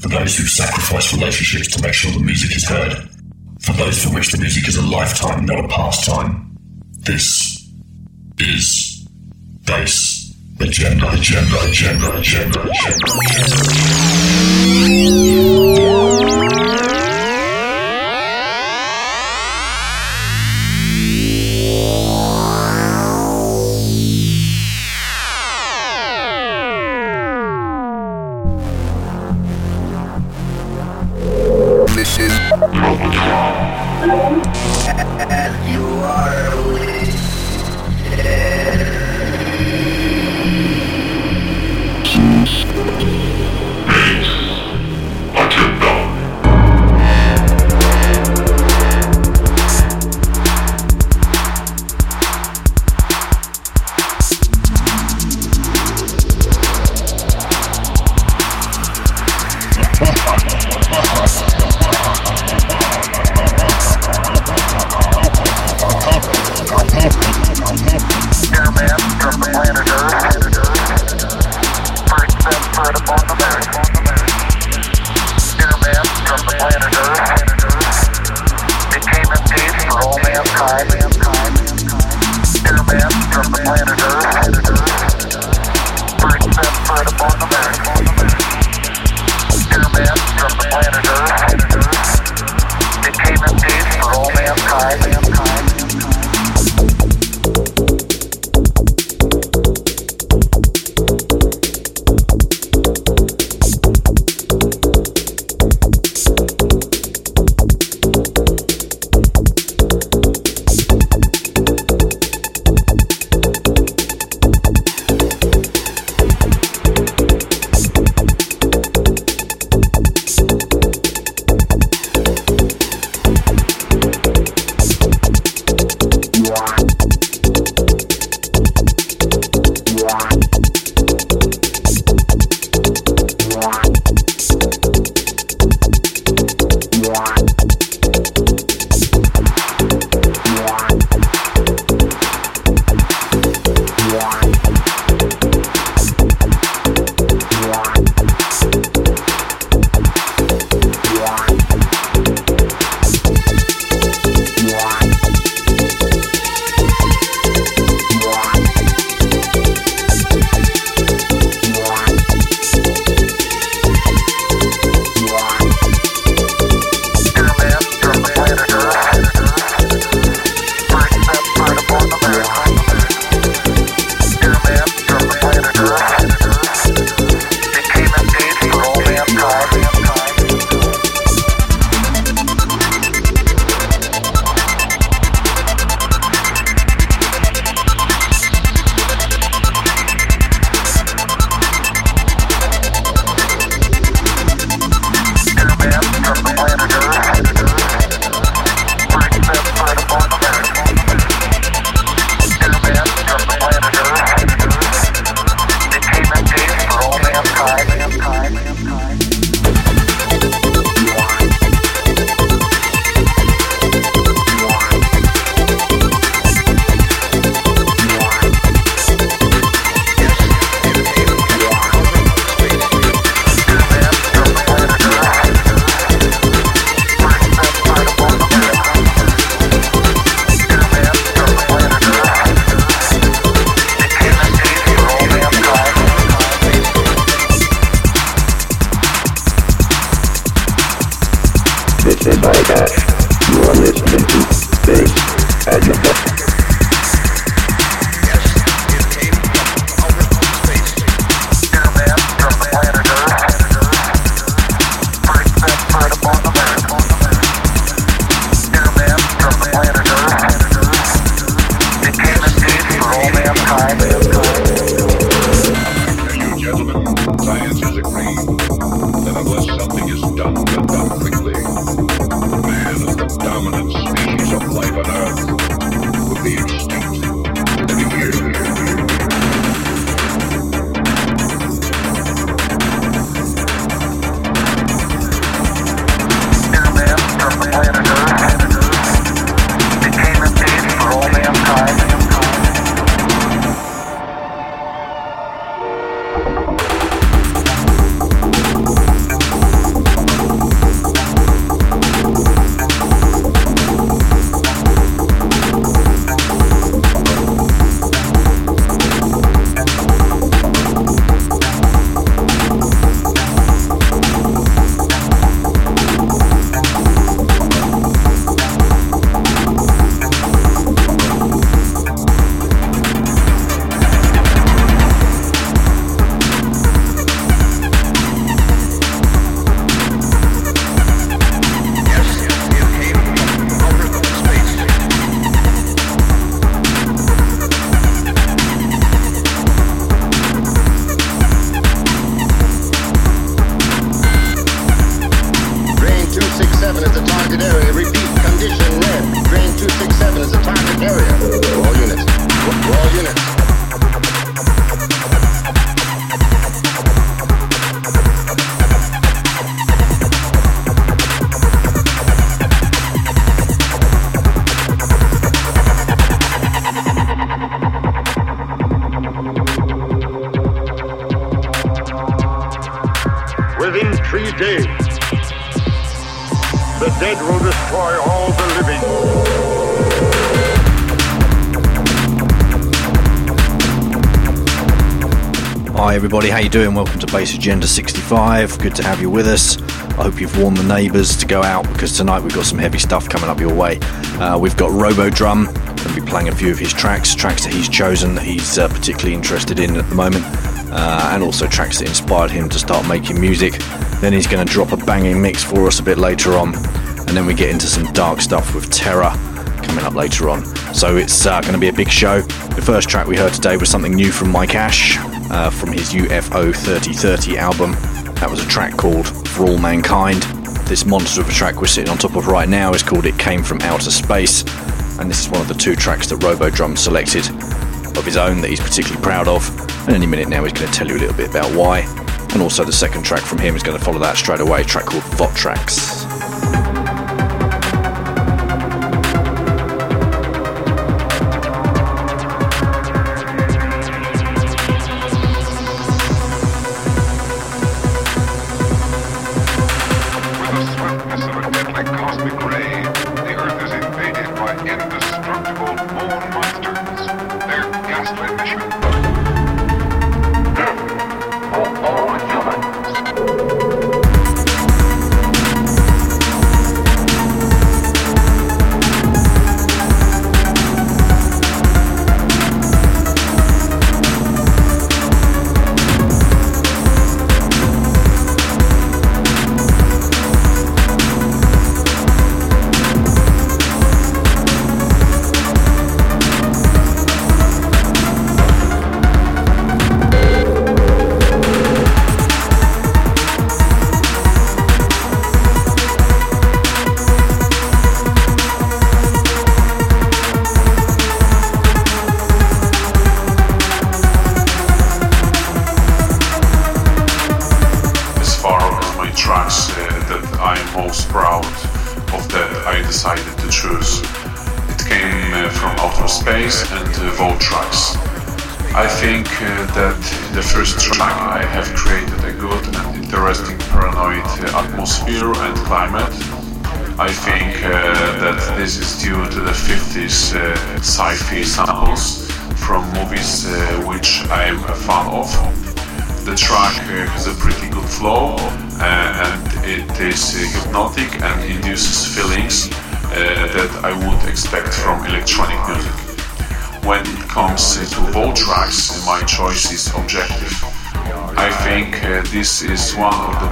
[0.00, 3.06] For those who sacrifice relationships to make sure the music is heard.
[3.60, 6.56] For those for which the music is a lifetime, not a pastime.
[7.00, 7.68] This
[8.38, 9.06] is
[9.66, 13.10] Bass Agenda, Agenda, Agenda, Agenda, Agenda,
[16.24, 16.39] Agenda.
[386.30, 386.94] Everybody, how you doing?
[386.94, 388.78] Welcome to Bass Agenda 65.
[388.78, 389.82] Good to have you with us.
[390.16, 393.00] I hope you've warned the neighbours to go out because tonight we've got some heavy
[393.00, 393.98] stuff coming up your way.
[394.38, 397.74] Uh, we've got Robodrum, going to be playing a few of his tracks, tracks that
[397.74, 400.44] he's chosen that he's uh, particularly interested in at the moment,
[400.92, 403.72] uh, and also tracks that inspired him to start making music.
[404.20, 407.30] Then he's going to drop a banging mix for us a bit later on, and
[407.30, 409.32] then we get into some dark stuff with Terror
[409.82, 410.62] coming up later on.
[410.92, 412.40] So it's uh, going to be a big show.
[412.42, 415.16] The first track we heard today was something new from Mike Ash
[415.50, 417.92] uh, from his UFO 3030 album.
[418.34, 420.42] That was a track called For All Mankind.
[420.86, 423.38] This monster of a track we're sitting on top of right now is called It
[423.38, 424.62] Came From Outer Space,
[425.18, 427.48] and this is one of the two tracks that Robodrum selected
[428.18, 429.66] of his own that he's particularly proud of.
[430.06, 432.00] And any minute now he's going to tell you a little bit about why.
[432.52, 435.06] And also the second track from him is going to follow that straight away, track
[435.06, 436.19] called Votrax.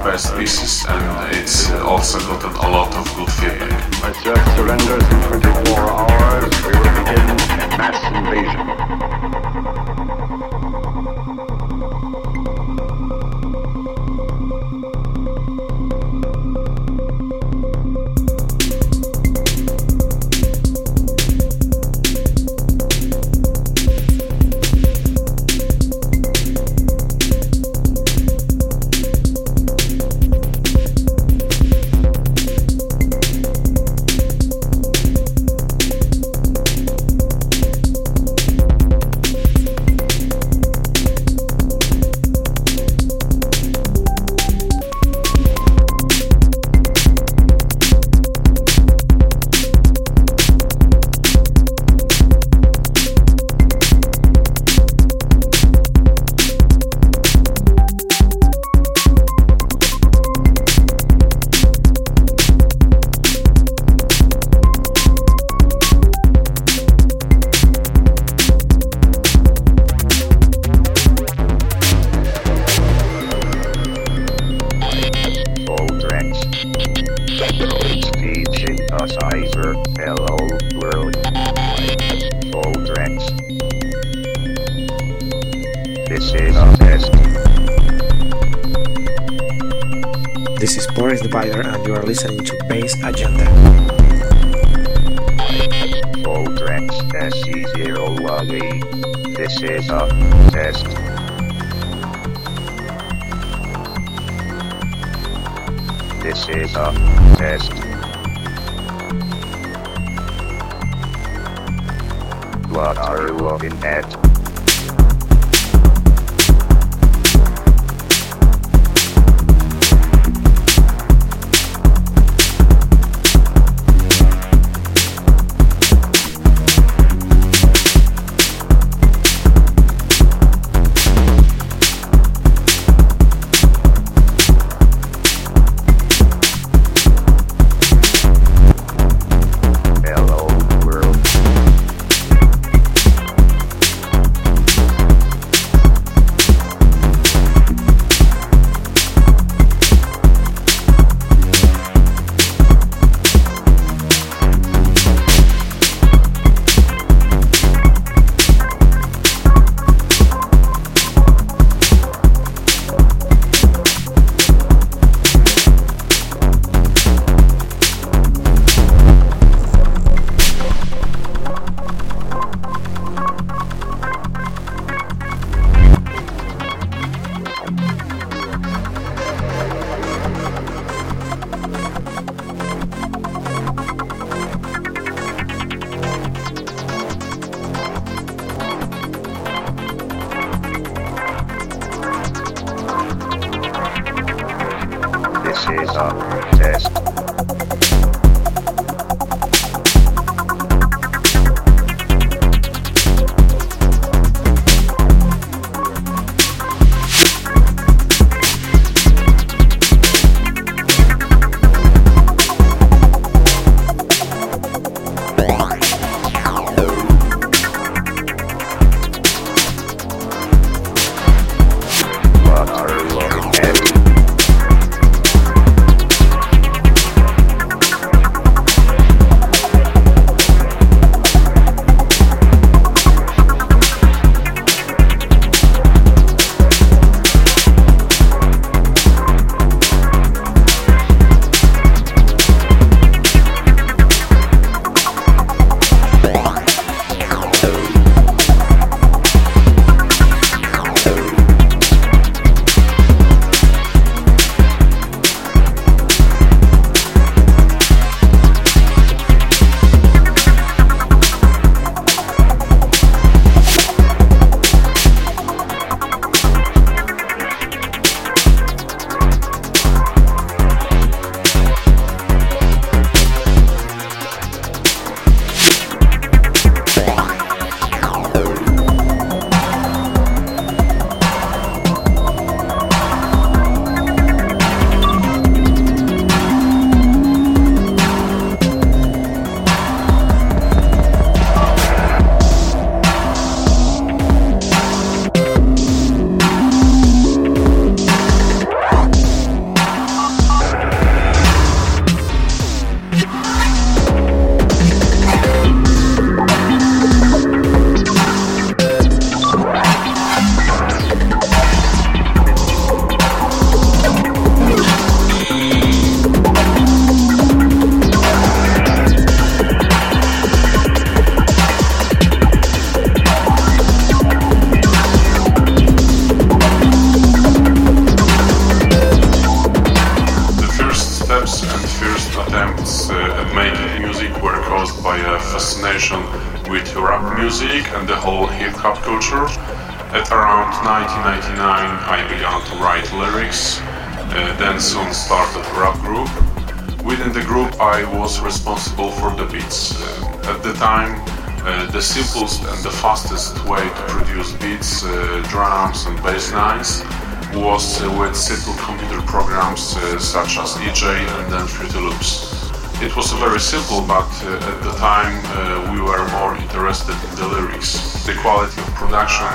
[0.05, 3.91] Best pieces and it's uh, also gotten a lot of good feedback.
[4.03, 5.08] My search surrenders
[358.17, 362.71] with simple computer programs uh, such as eJay and then Fruity Loops.
[363.03, 367.35] It was very simple, but uh, at the time uh, we were more interested in
[367.37, 368.25] the lyrics.
[368.25, 369.53] The quality of production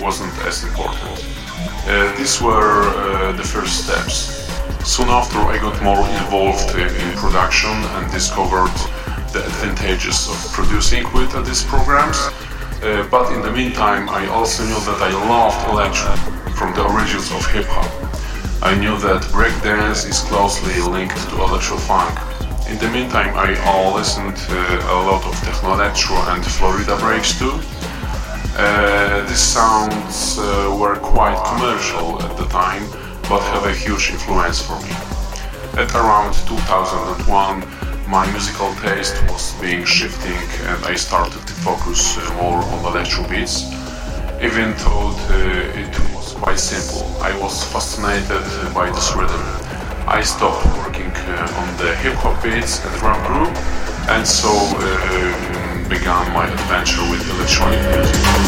[0.00, 1.24] wasn't as important.
[2.18, 4.36] These were the first steps.
[4.86, 8.70] Soon after, I got more involved in, in production and discovered
[9.32, 12.18] the advantages of producing with uh, these programs.
[12.82, 17.30] Uh, but in the meantime, I also knew that I loved electro from the origins
[17.30, 17.92] of hip hop.
[18.62, 22.16] I knew that breakdance is closely linked to electro funk.
[22.66, 23.52] In the meantime, I
[23.94, 27.60] listened uh, a lot of techno electro and Florida breaks too.
[28.56, 32.82] Uh, these sounds uh, were quite commercial at the time,
[33.28, 34.92] but have a huge influence for me.
[35.76, 40.40] At around 2001, my musical taste was being shifting
[40.72, 43.68] and I started to focus uh, more on electro beats.
[44.40, 49.40] Even though uh, it quite simple, I was fascinated by this rhythm.
[50.06, 53.56] I stopped working uh, on the hip hop beats and drum group,
[54.08, 58.46] and so uh, began my adventure with electronic music.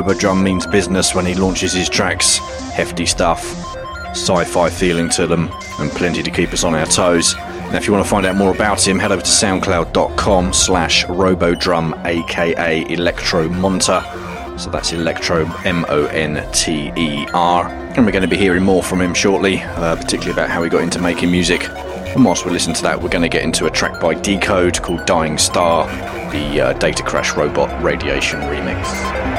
[0.00, 2.38] Robodrum means business when he launches his tracks.
[2.72, 3.44] Hefty stuff,
[4.16, 7.34] sci fi feeling to them, and plenty to keep us on our toes.
[7.36, 11.04] Now, if you want to find out more about him, head over to soundcloud.com slash
[11.04, 14.02] robodrum, aka Electro Monter.
[14.58, 17.68] So that's Electro M O N T E R.
[17.68, 20.70] And we're going to be hearing more from him shortly, uh, particularly about how he
[20.70, 21.68] got into making music.
[21.68, 24.82] And whilst we listen to that, we're going to get into a track by Dekode
[24.82, 25.86] called Dying Star,
[26.32, 29.29] the uh, Datacrashrobot Radiation remix.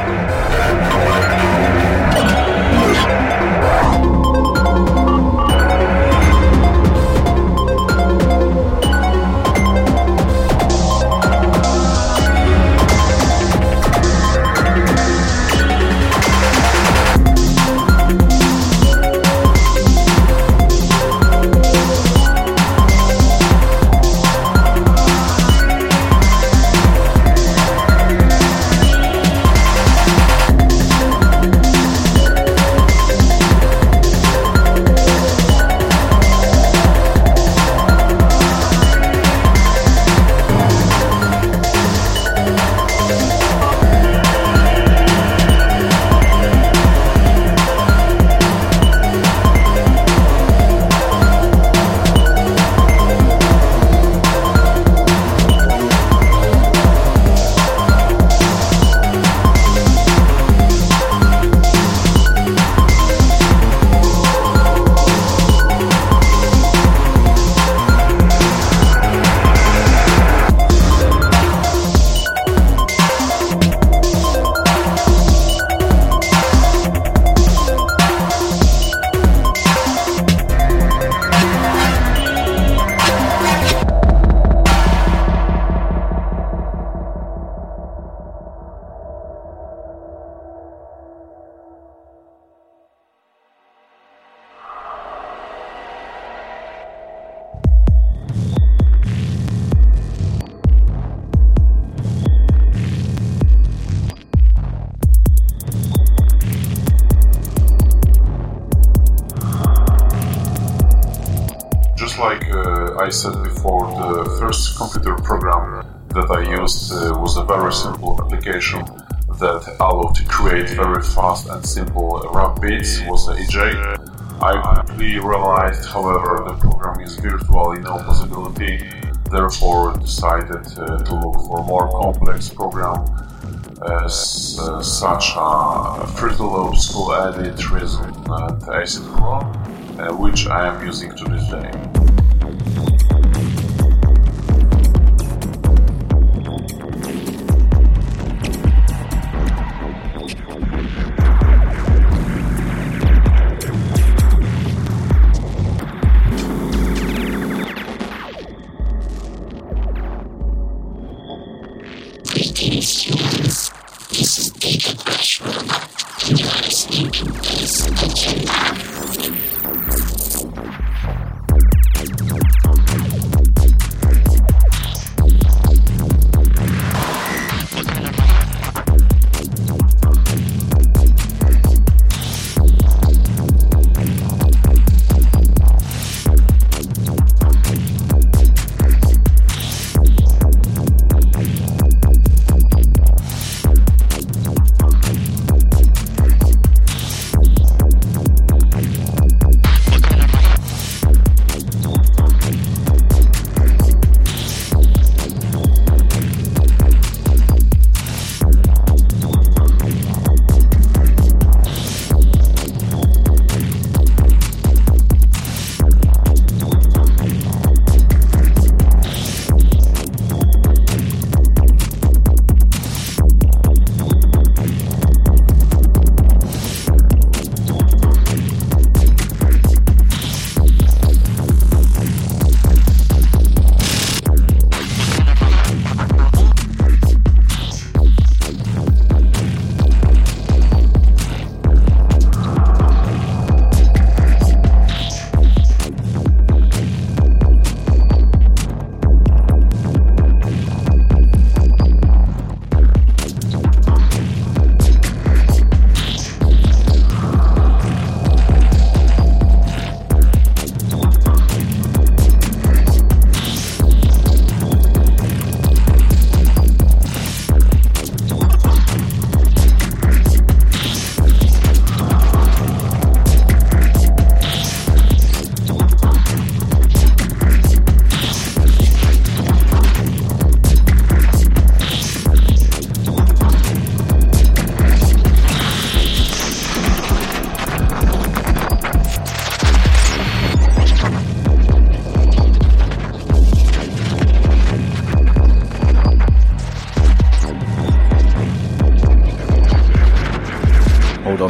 [121.16, 124.42] Fast and simple rap beats was the eJay.
[124.42, 128.90] I quickly realized, however, the program is virtually no possibility,
[129.30, 133.06] therefore decided uh, to look for more complex program
[134.02, 140.86] as uh, such a Fruity Cool Edit Reason and Acid Pro, uh, which I am
[140.86, 142.01] using to this day.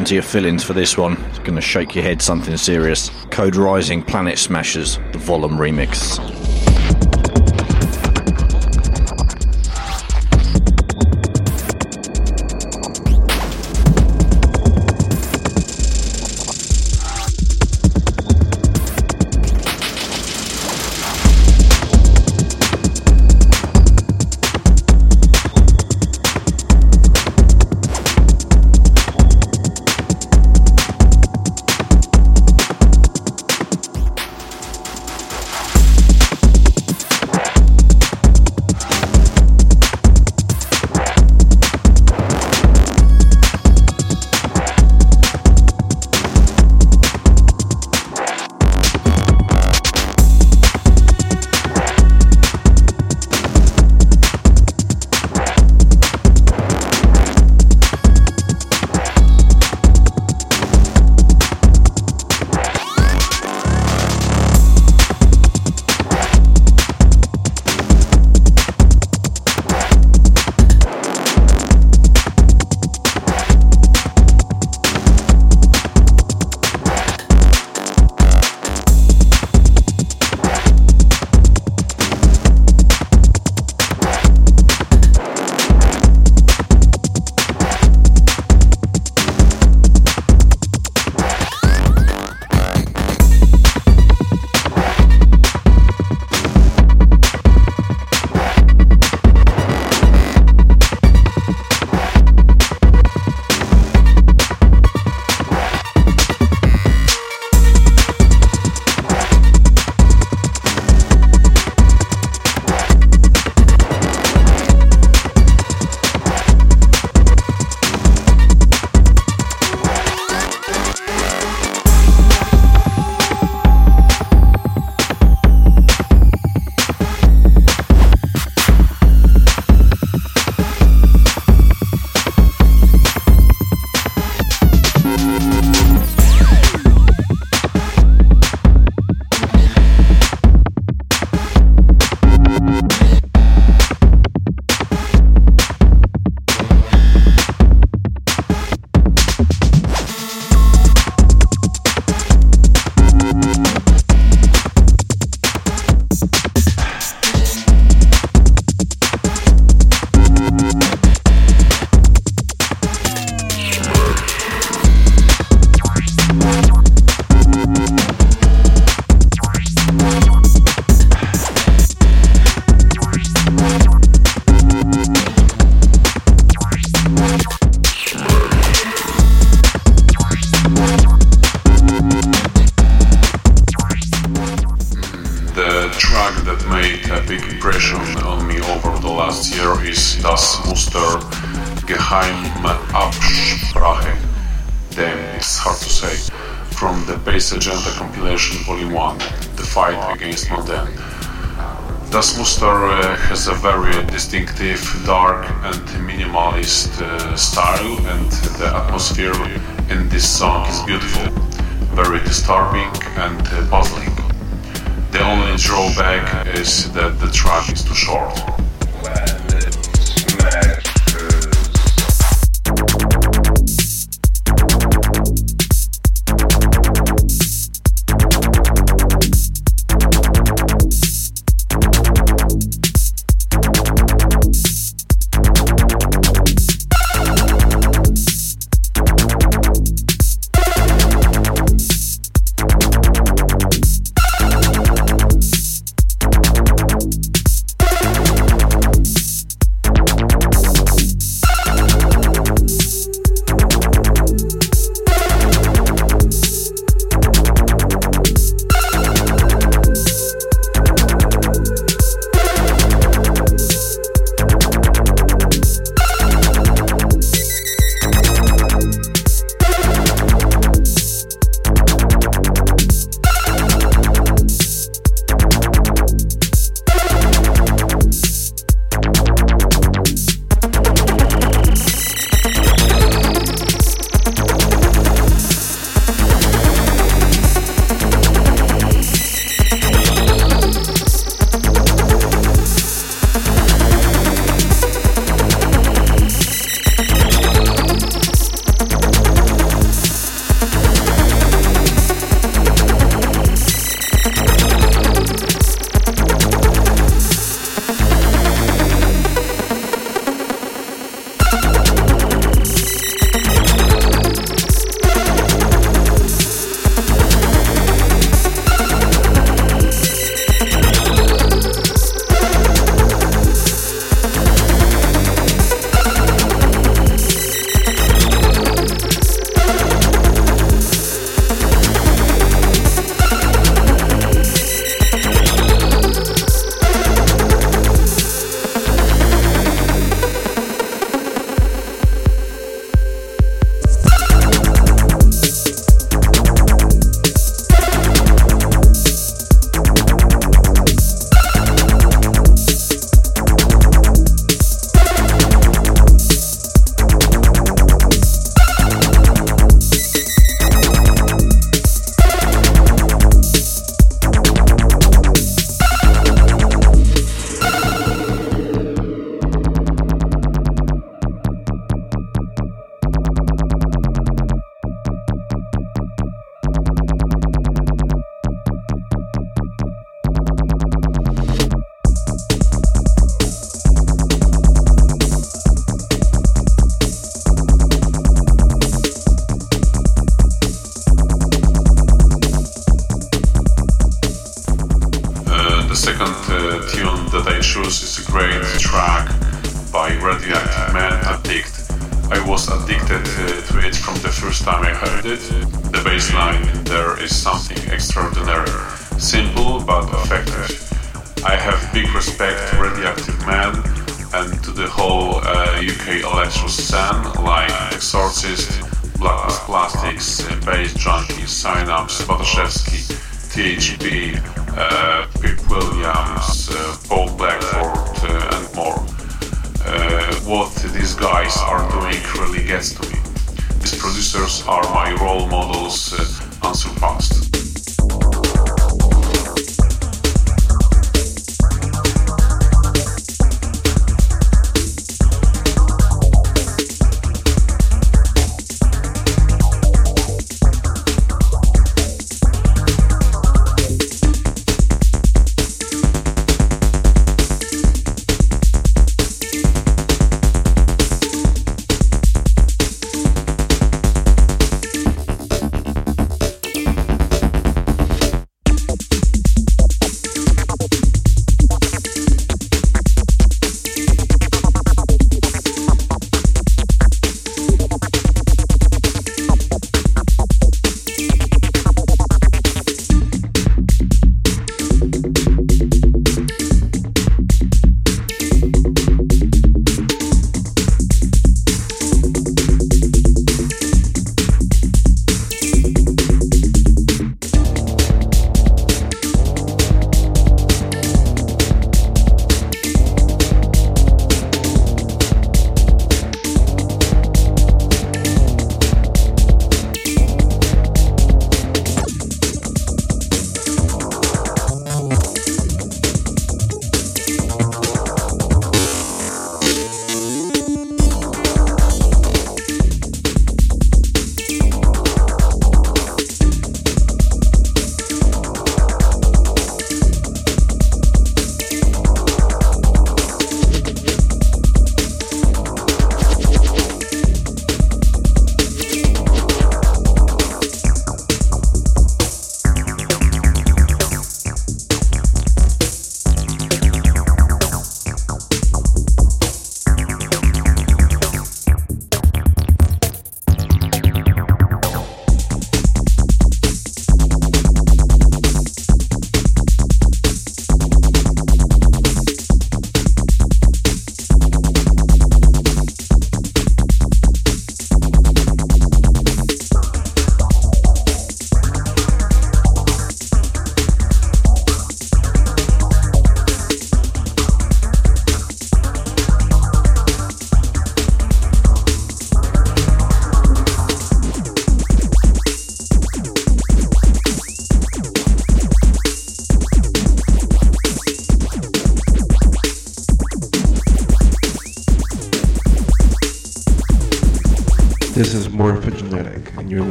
[0.00, 1.22] Hold on to your fillings for this one.
[1.24, 3.10] It's going to shake your head something serious.
[3.30, 6.29] Code Rising Planet Smashers, the Volum remix.
[192.10, 192.50] Geheime
[192.92, 194.16] Absprache.
[194.96, 196.32] Damn, it's hard to say.
[196.74, 199.18] From the Bass Agenda compilation Volume 1,
[199.54, 200.88] The Fight Against Modern.
[202.10, 209.36] Das Muster uh, has a very distinctive, dark and minimalist uh, style and the atmosphere
[209.88, 211.30] in this song is beautiful,
[211.94, 212.90] very disturbing
[213.22, 214.10] and uh, puzzling.
[215.12, 218.34] The only drawback is that the track is too short.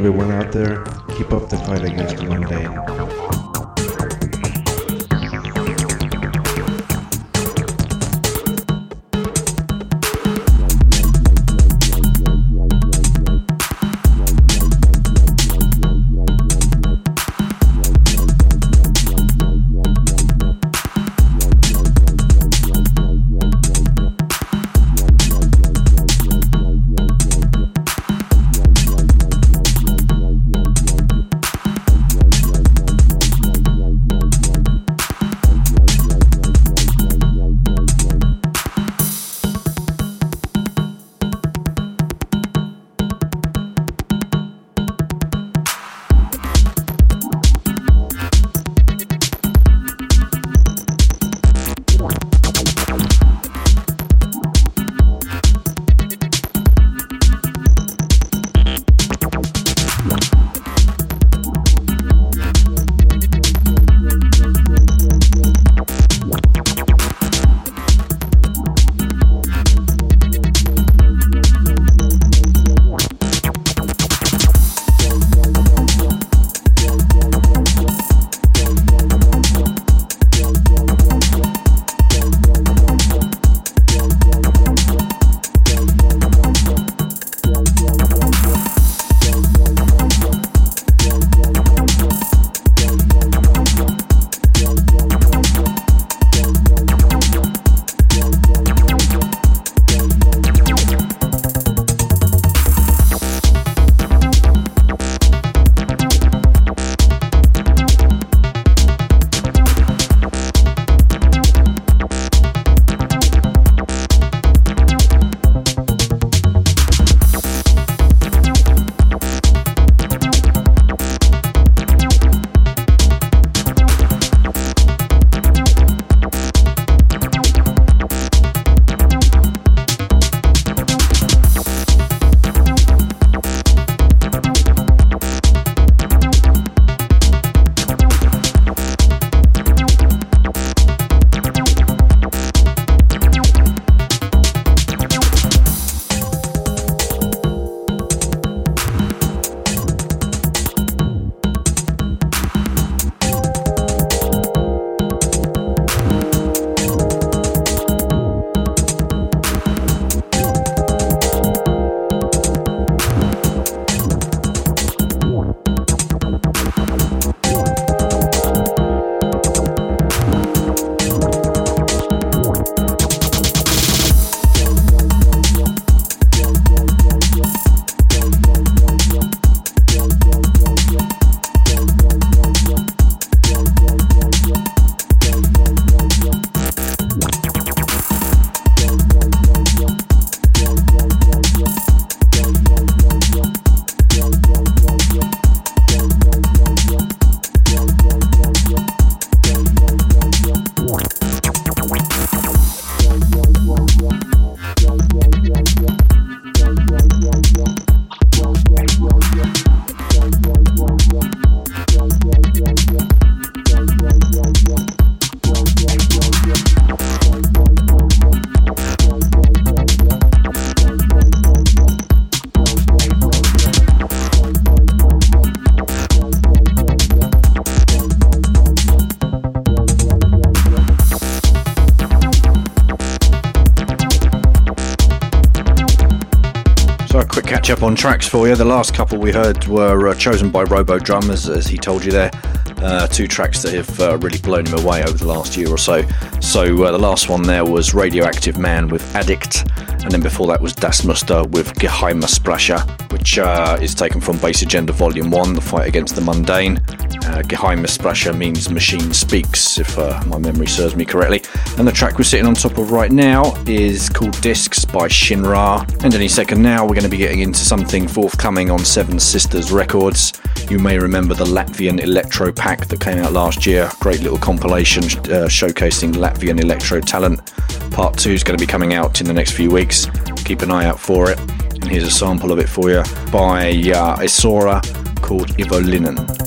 [0.00, 0.82] Everyone out there,
[1.14, 2.09] keep up the fight against
[238.00, 238.56] tracks for you.
[238.56, 242.10] The last couple we heard were uh, chosen by Robodrum, as, as, he told you
[242.10, 242.30] there.
[242.78, 245.76] Uh, two tracks that have uh, really blown him away over the last year or
[245.76, 246.02] so.
[246.40, 249.68] So uh, the last one there was Radioactive Man with Addict,
[250.02, 254.62] and then before that was Das Muster with Geheimabsprache, which uh, is taken from Bass
[254.62, 256.78] Agenda Volume 1, The Fight Against the Mundane.
[256.78, 261.42] Uh, Geheimabsprache means machine speaks, if uh, my memory serves me correctly.
[261.76, 265.86] And the track we're sitting on top of right now is called Discs by Shinra.
[266.04, 269.70] And any second now, we're going to be getting into something forthcoming on Seven Sisters
[269.72, 270.32] Records.
[270.68, 273.90] You may remember the Latvian Electro Pack that came out last year.
[274.00, 277.52] Great little compilation uh, showcasing Latvian electro talent.
[277.90, 280.06] Part 2 is going to be coming out in the next few weeks.
[280.44, 281.38] Keep an eye out for it.
[281.40, 284.82] And here's a sample of it for you by uh, Isaura
[285.22, 286.39] called Ivolinnen.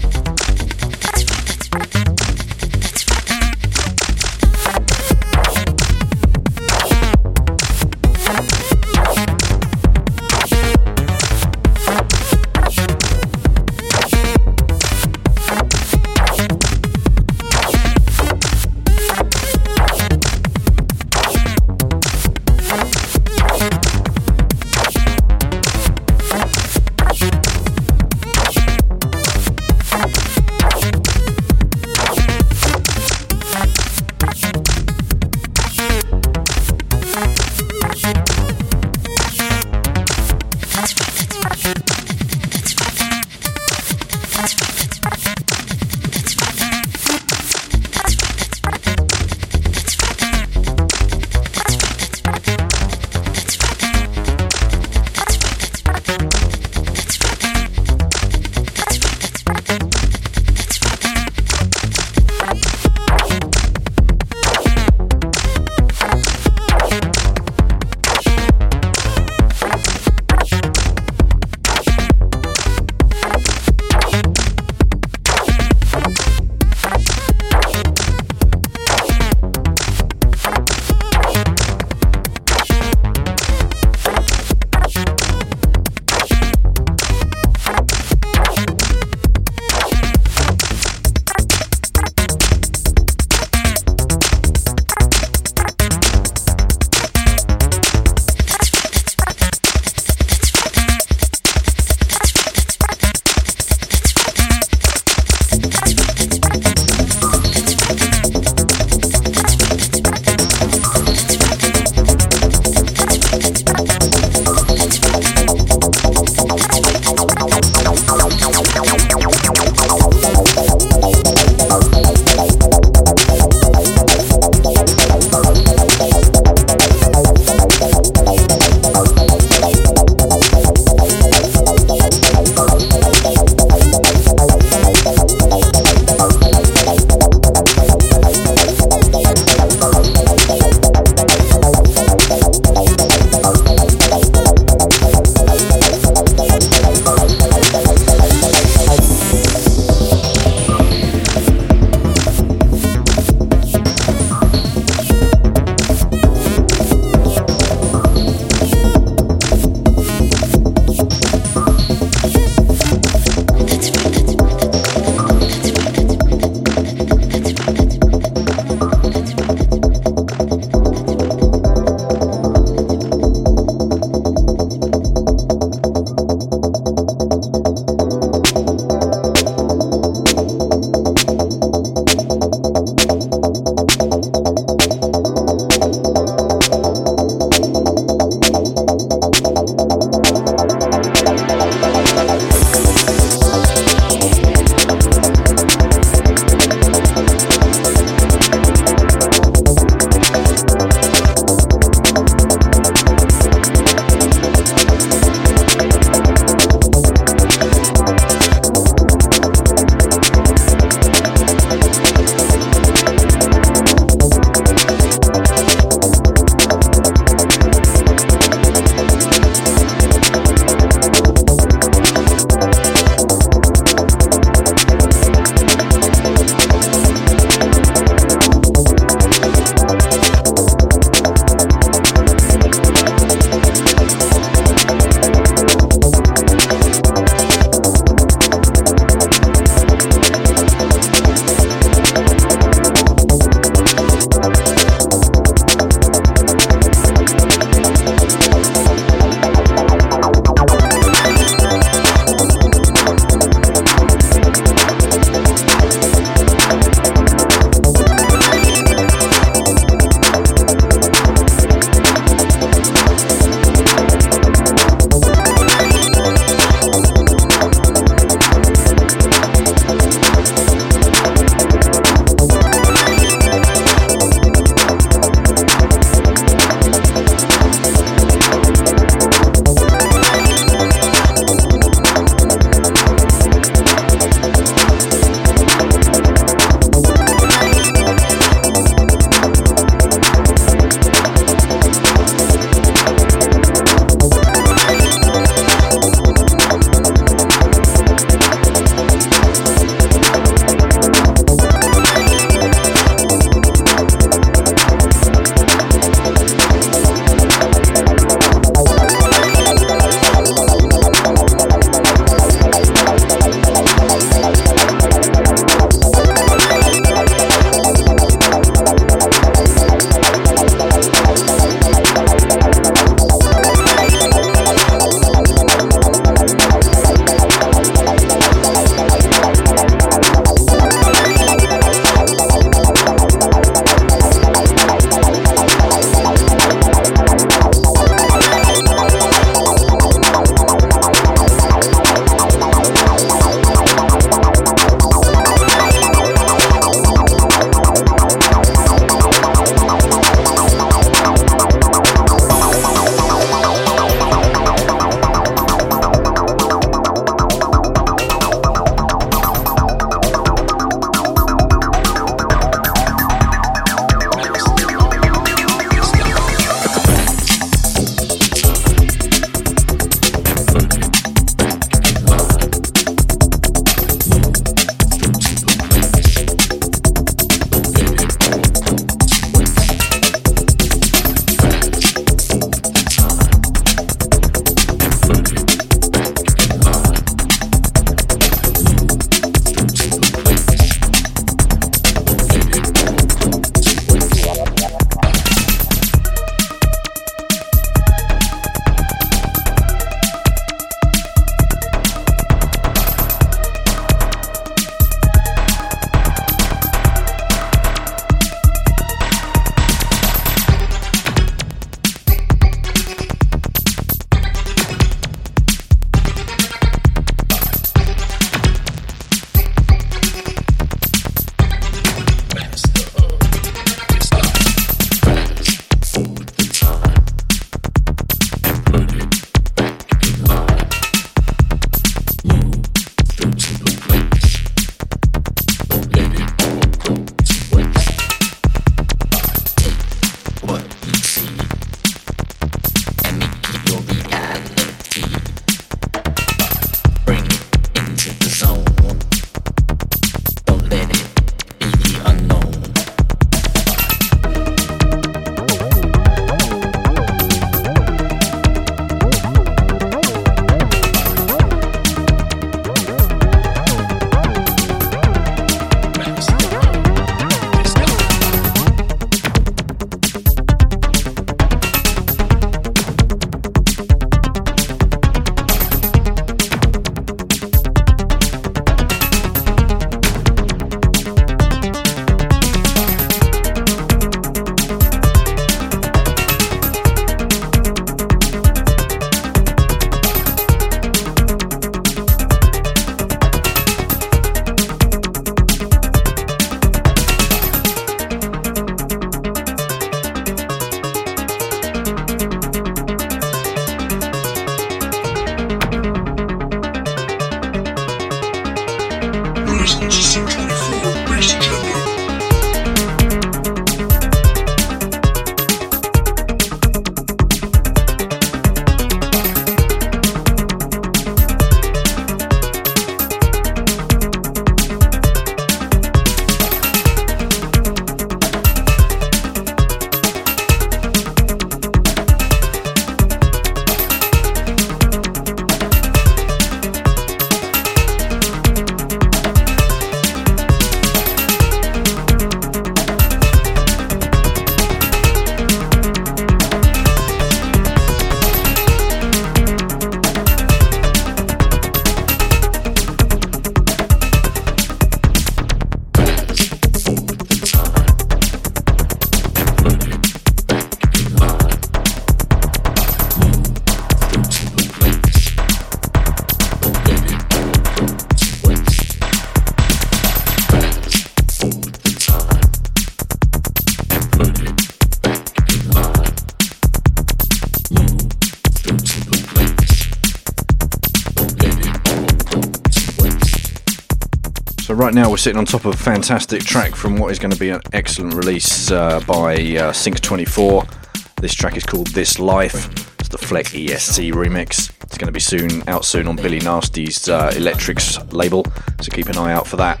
[585.12, 587.58] Right now we're sitting on top of a fantastic track from what is going to
[587.58, 590.88] be an excellent release uh, by uh, Sync24.
[591.36, 592.86] This track is called This Life.
[593.20, 594.90] It's the Fleck ESC remix.
[595.02, 598.64] It's going to be soon out soon on Billy Nasty's uh, Electrix label,
[599.02, 600.00] so keep an eye out for that.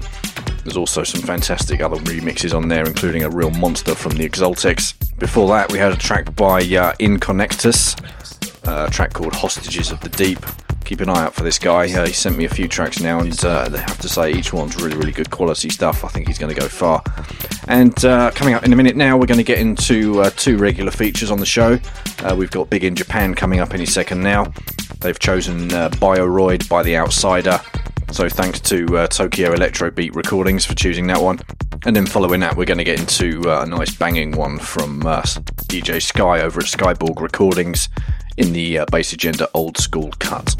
[0.64, 4.94] There's also some fantastic other remixes on there, including a real monster from the Exaltics.
[5.18, 8.00] Before that, we had a track by uh, Inconektus,
[8.66, 10.38] a track called Hostages of the Deep
[10.84, 11.92] keep an eye out for this guy.
[11.92, 14.52] Uh, he sent me a few tracks now, and uh, I have to say each
[14.52, 16.04] one's really, really good quality stuff.
[16.04, 17.02] I think he's going to go far.
[17.68, 20.58] And uh, coming up in a minute now, we're going to get into uh, two
[20.58, 21.78] regular features on the show.
[22.18, 24.52] Uh, we've got Big in Japan coming up any second now.
[25.00, 27.60] They've chosen uh, Bioroid by The Outsider.
[28.10, 31.40] So thanks to Tokyo Electro Beat Recordings for choosing that one.
[31.86, 36.02] And then following that, we're going to get into a nice banging one from DJ
[36.02, 37.88] Sky over at Skyborg Recordings
[38.36, 40.56] in the uh, Bass Agenda old school cut.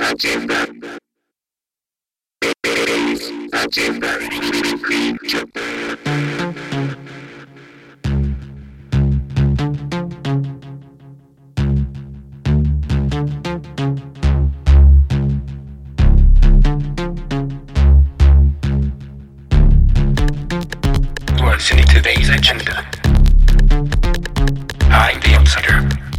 [0.00, 0.66] Agenda.
[3.52, 4.32] Agenda.
[22.02, 22.84] Today's agenda.
[24.90, 26.11] I'm the outsider.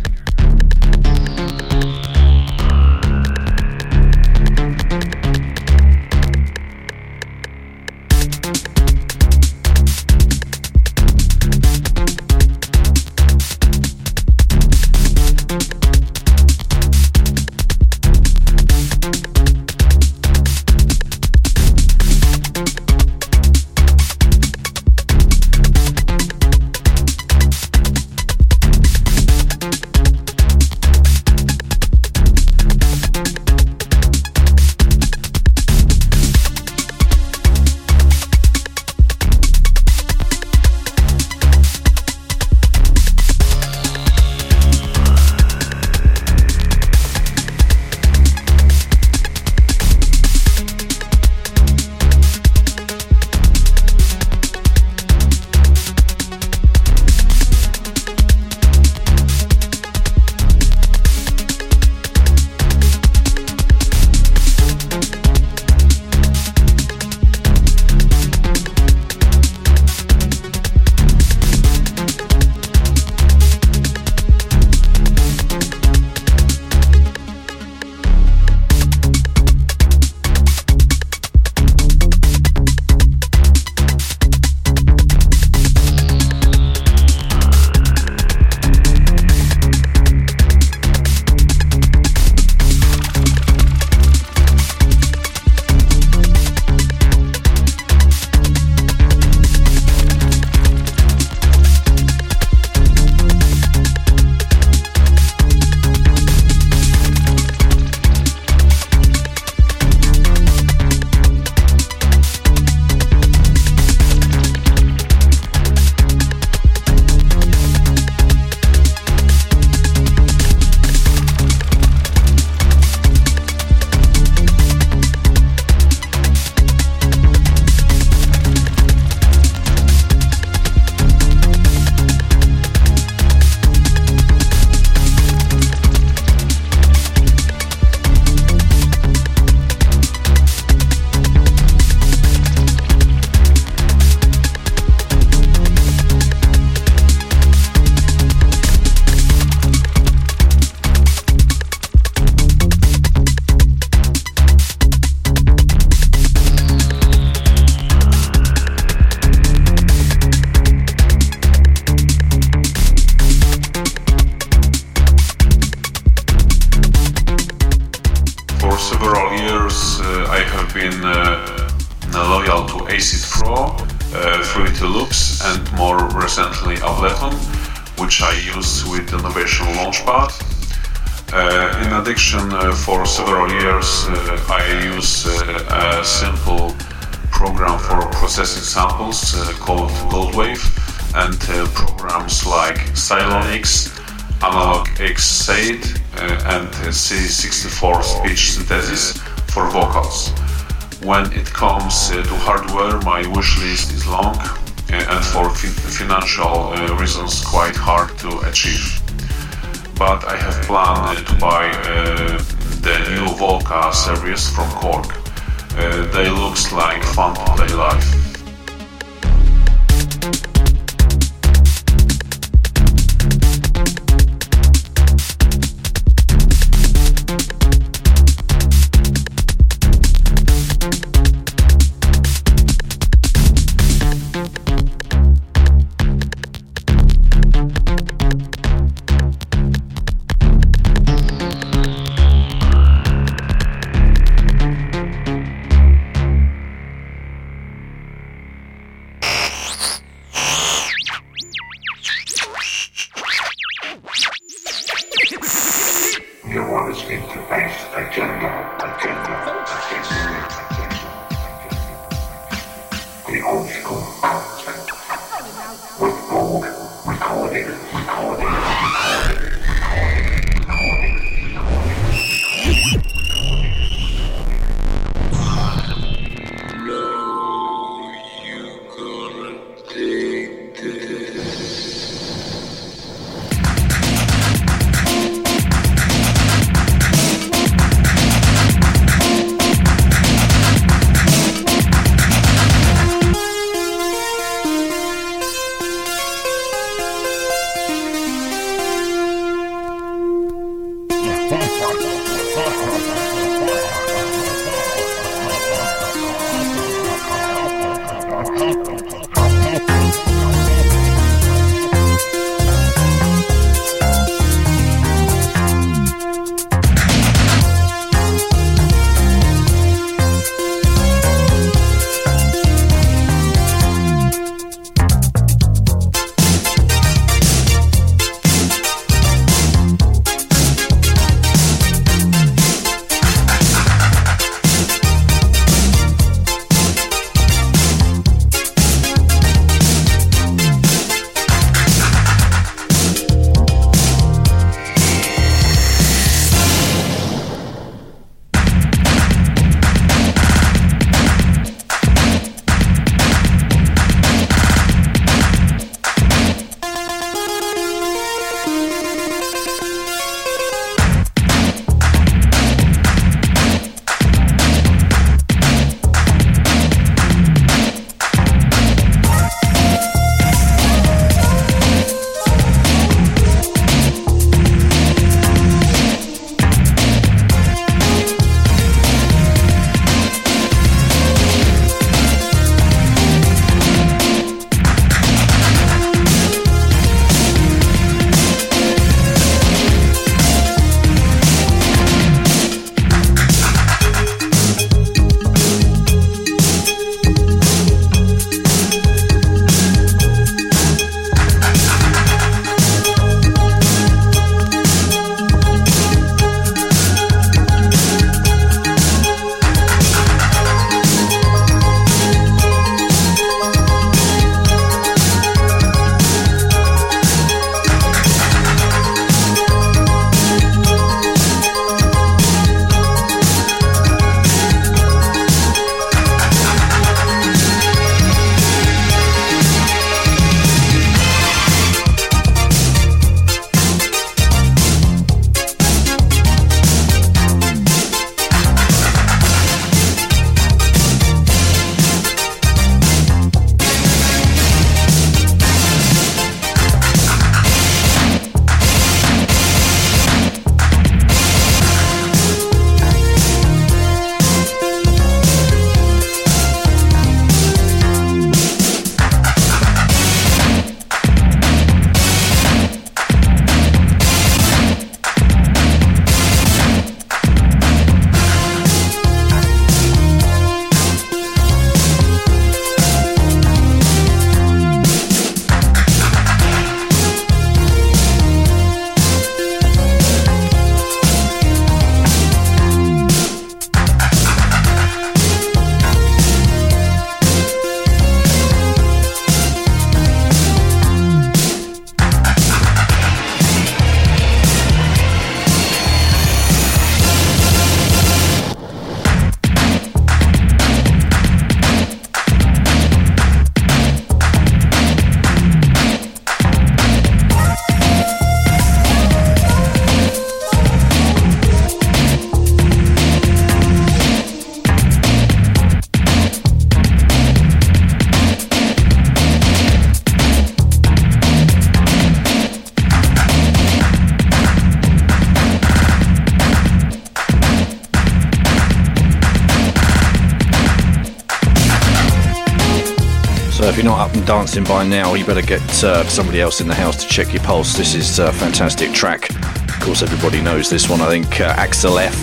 [533.86, 536.88] If you're not up and dancing by now, you better get uh, somebody else in
[536.88, 537.96] the house to check your pulse.
[537.96, 539.50] This is a fantastic track.
[539.50, 541.20] Of course, everybody knows this one.
[541.20, 542.34] I think uh, Axel F.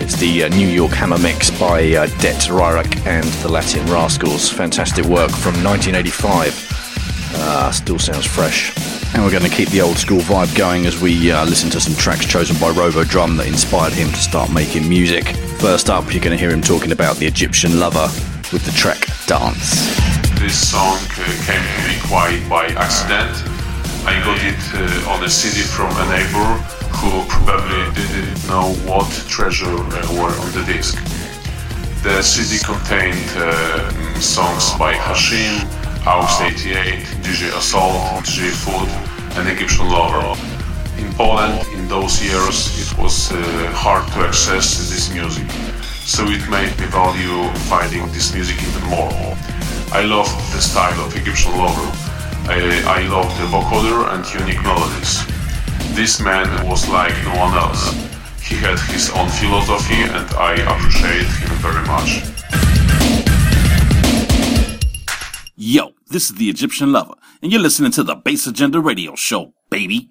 [0.00, 4.48] It's the uh, New York Hammer Mix by uh, Det Reirruc and the Latin Rascals.
[4.48, 7.34] Fantastic work from 1985.
[7.34, 8.72] Uh, still sounds fresh.
[9.12, 11.80] And we're going to keep the old school vibe going as we uh, listen to
[11.80, 15.26] some tracks chosen by Robodrum that inspired him to start making music.
[15.58, 18.08] First up, you're going to hear him talking about the Egyptian lover
[18.52, 19.90] with the track Dance.
[20.38, 23.34] This song uh, came to me quite by accident.
[24.06, 26.50] I got it uh, on a CD from a neighbor
[26.98, 30.94] who probably didn't know what treasure uh, were on the disc.
[32.04, 33.90] The CD contained uh,
[34.20, 35.66] songs by Hashim,
[36.06, 38.88] Aux 88, DJ Assault, DJ Food,
[39.38, 40.38] and Egyptian Lover.
[40.98, 43.36] In Poland, in those years, it was uh,
[43.74, 45.48] hard to access this music,
[46.06, 49.10] so it made me value finding this music even more.
[49.90, 51.90] I loved the style of Egyptian Lover.
[52.48, 55.26] I, I loved the vocoder and unique melodies.
[55.96, 57.90] This man was like no one else.
[58.40, 62.22] He had his own philosophy and I appreciate him very much.
[65.56, 69.54] Yo, this is the Egyptian Lover, and you're listening to the Bass Agenda Radio Show,
[69.70, 70.10] baby.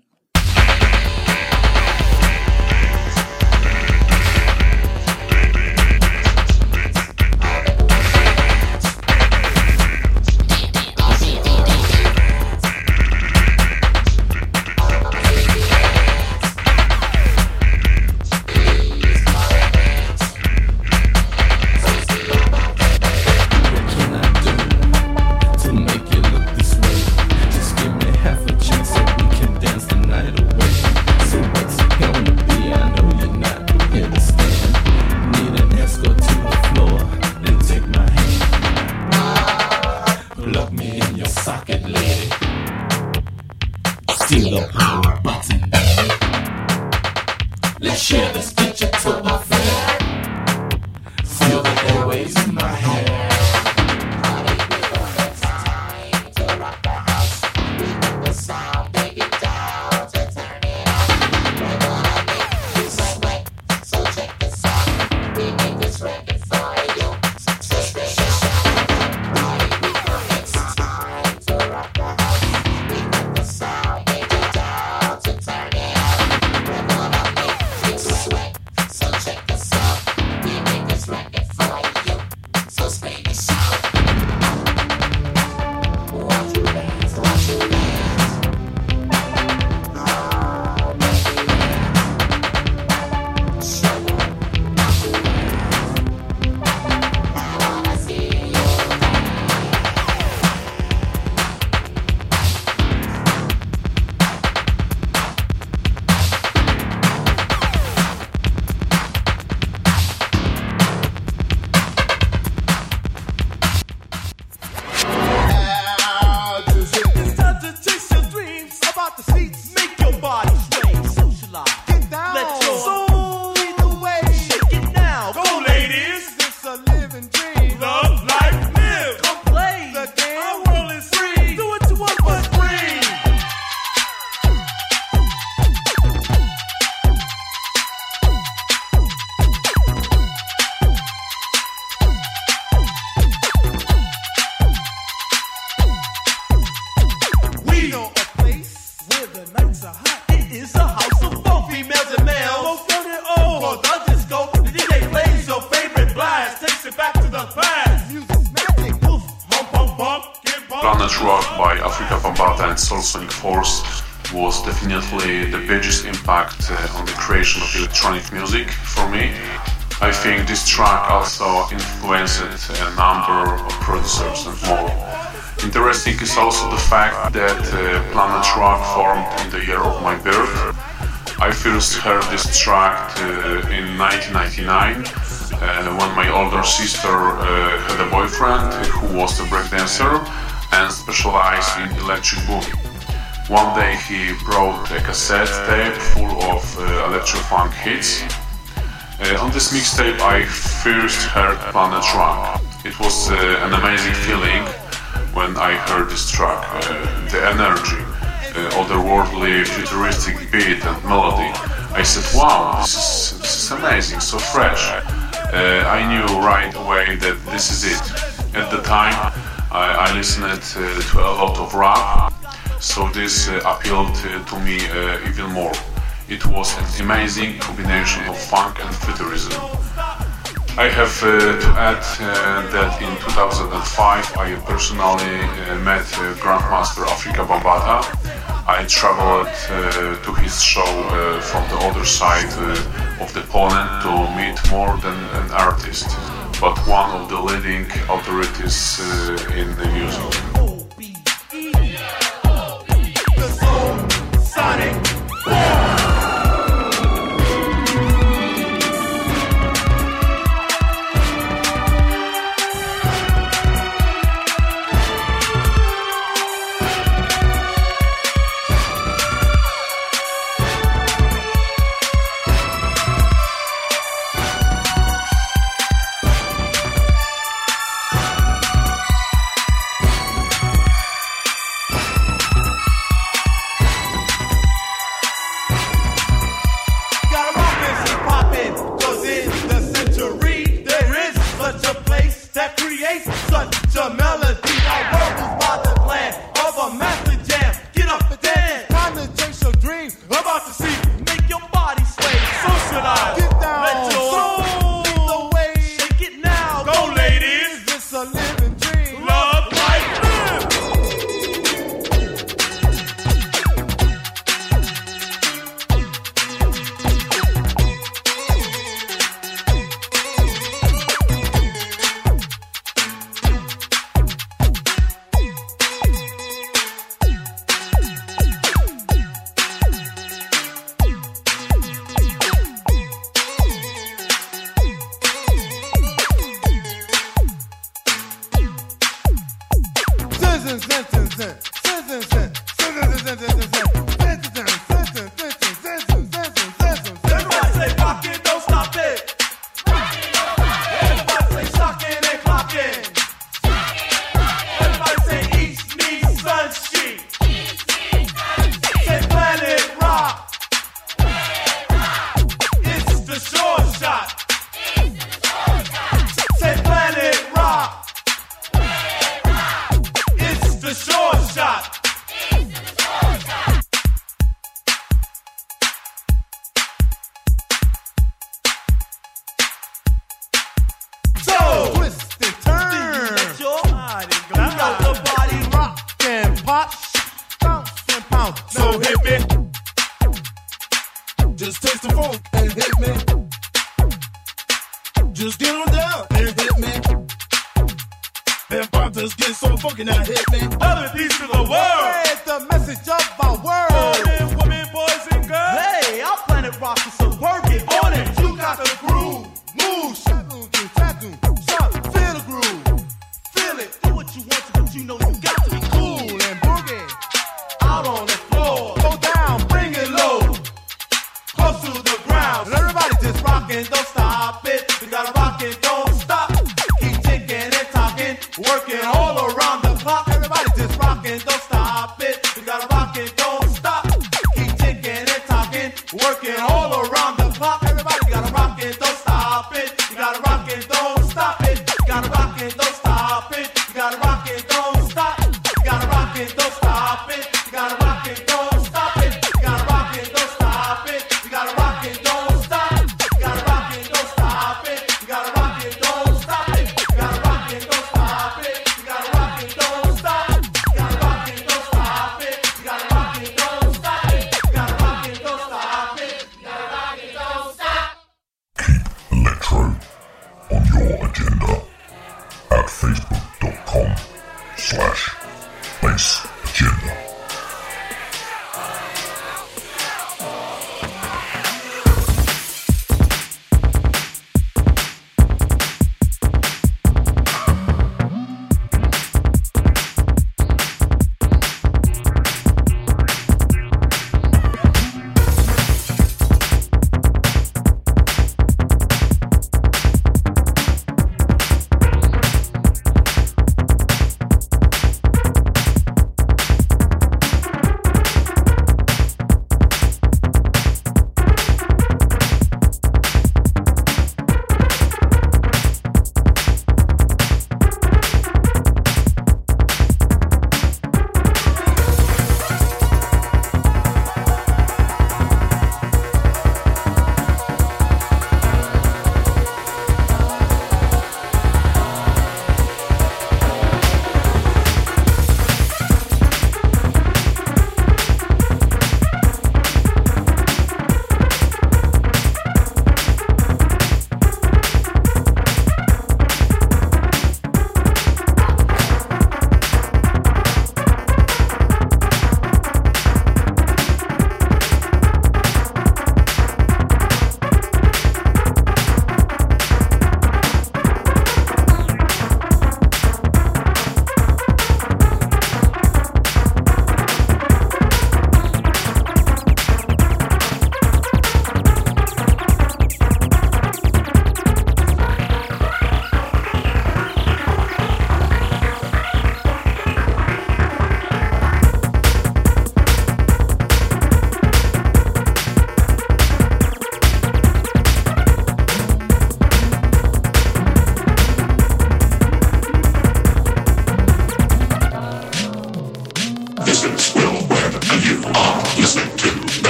[182.36, 185.07] This track uh, in 1999
[185.55, 190.19] uh, when my older sister uh, had a boyfriend who was a breakdancer
[190.73, 192.75] and specialized in electric boogie.
[193.47, 198.21] One day he brought a cassette tape full of uh, electro funk hits.
[198.23, 200.43] Uh, on this mixtape, I
[200.83, 202.61] first heard Planet Rock.
[202.83, 204.63] It was uh, an amazing feeling
[205.31, 206.83] when I heard this track.
[207.31, 208.03] The energy,
[208.75, 211.74] otherworldly, futuristic beat and melody.
[211.95, 214.91] I said, wow, this is, this is amazing, so fresh.
[214.91, 218.03] Uh, I knew right away that this is it.
[218.53, 219.15] At the time,
[219.71, 222.33] I, I listened uh, to a lot of rap,
[222.81, 225.71] so this uh, appealed to me uh, even more.
[226.27, 229.53] It was an amazing combination of funk and futurism.
[230.77, 235.31] I have uh, to add uh, that in 2005 I personally
[235.85, 236.03] met
[236.43, 243.24] Grandmaster Afrika Bambaataa I traveled uh, to his show uh, from the other side uh,
[243.24, 246.07] of the Poland to meet more than an artist,
[246.59, 250.55] but one of the leading authorities uh, in the music.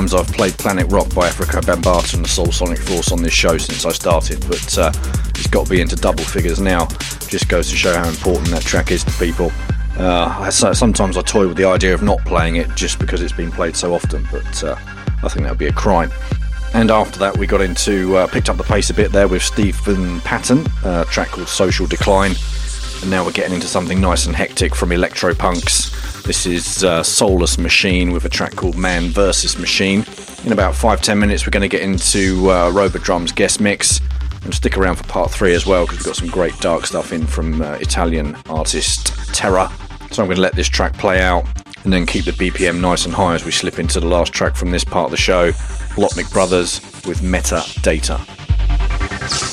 [0.00, 3.34] Times I've played Planet Rock by Afrika Bambaataa and the Soul Sonic Force on this
[3.34, 4.90] show since I started, but uh,
[5.34, 6.86] it's got to be into double figures now.
[7.28, 9.52] Just goes to show how important that track is to people.
[9.98, 13.52] Uh, sometimes I toy with the idea of not playing it just because it's been
[13.52, 14.74] played so often, but uh,
[15.22, 16.10] I think that would be a crime.
[16.72, 19.42] And after that, we got into uh, picked up the pace a bit there with
[19.42, 22.32] Steven Patton, a track called Social Decline.
[23.02, 25.89] And now we're getting into something nice and hectic from Electropunks.
[26.30, 29.58] This is uh, Soulless Machine with a track called Man vs.
[29.58, 30.04] Machine.
[30.44, 34.00] In about five ten minutes, we're going to get into uh, Robodrum's guest mix.
[34.44, 37.12] And stick around for part three as well because we've got some great dark stuff
[37.12, 39.72] in from uh, Italian artist Terra.
[40.12, 41.46] So I'm going to let this track play out
[41.82, 44.54] and then keep the BPM nice and high as we slip into the last track
[44.54, 45.50] from this part of the show
[45.96, 48.20] Blotnik Brothers with Metadata.
[49.20, 49.49] Are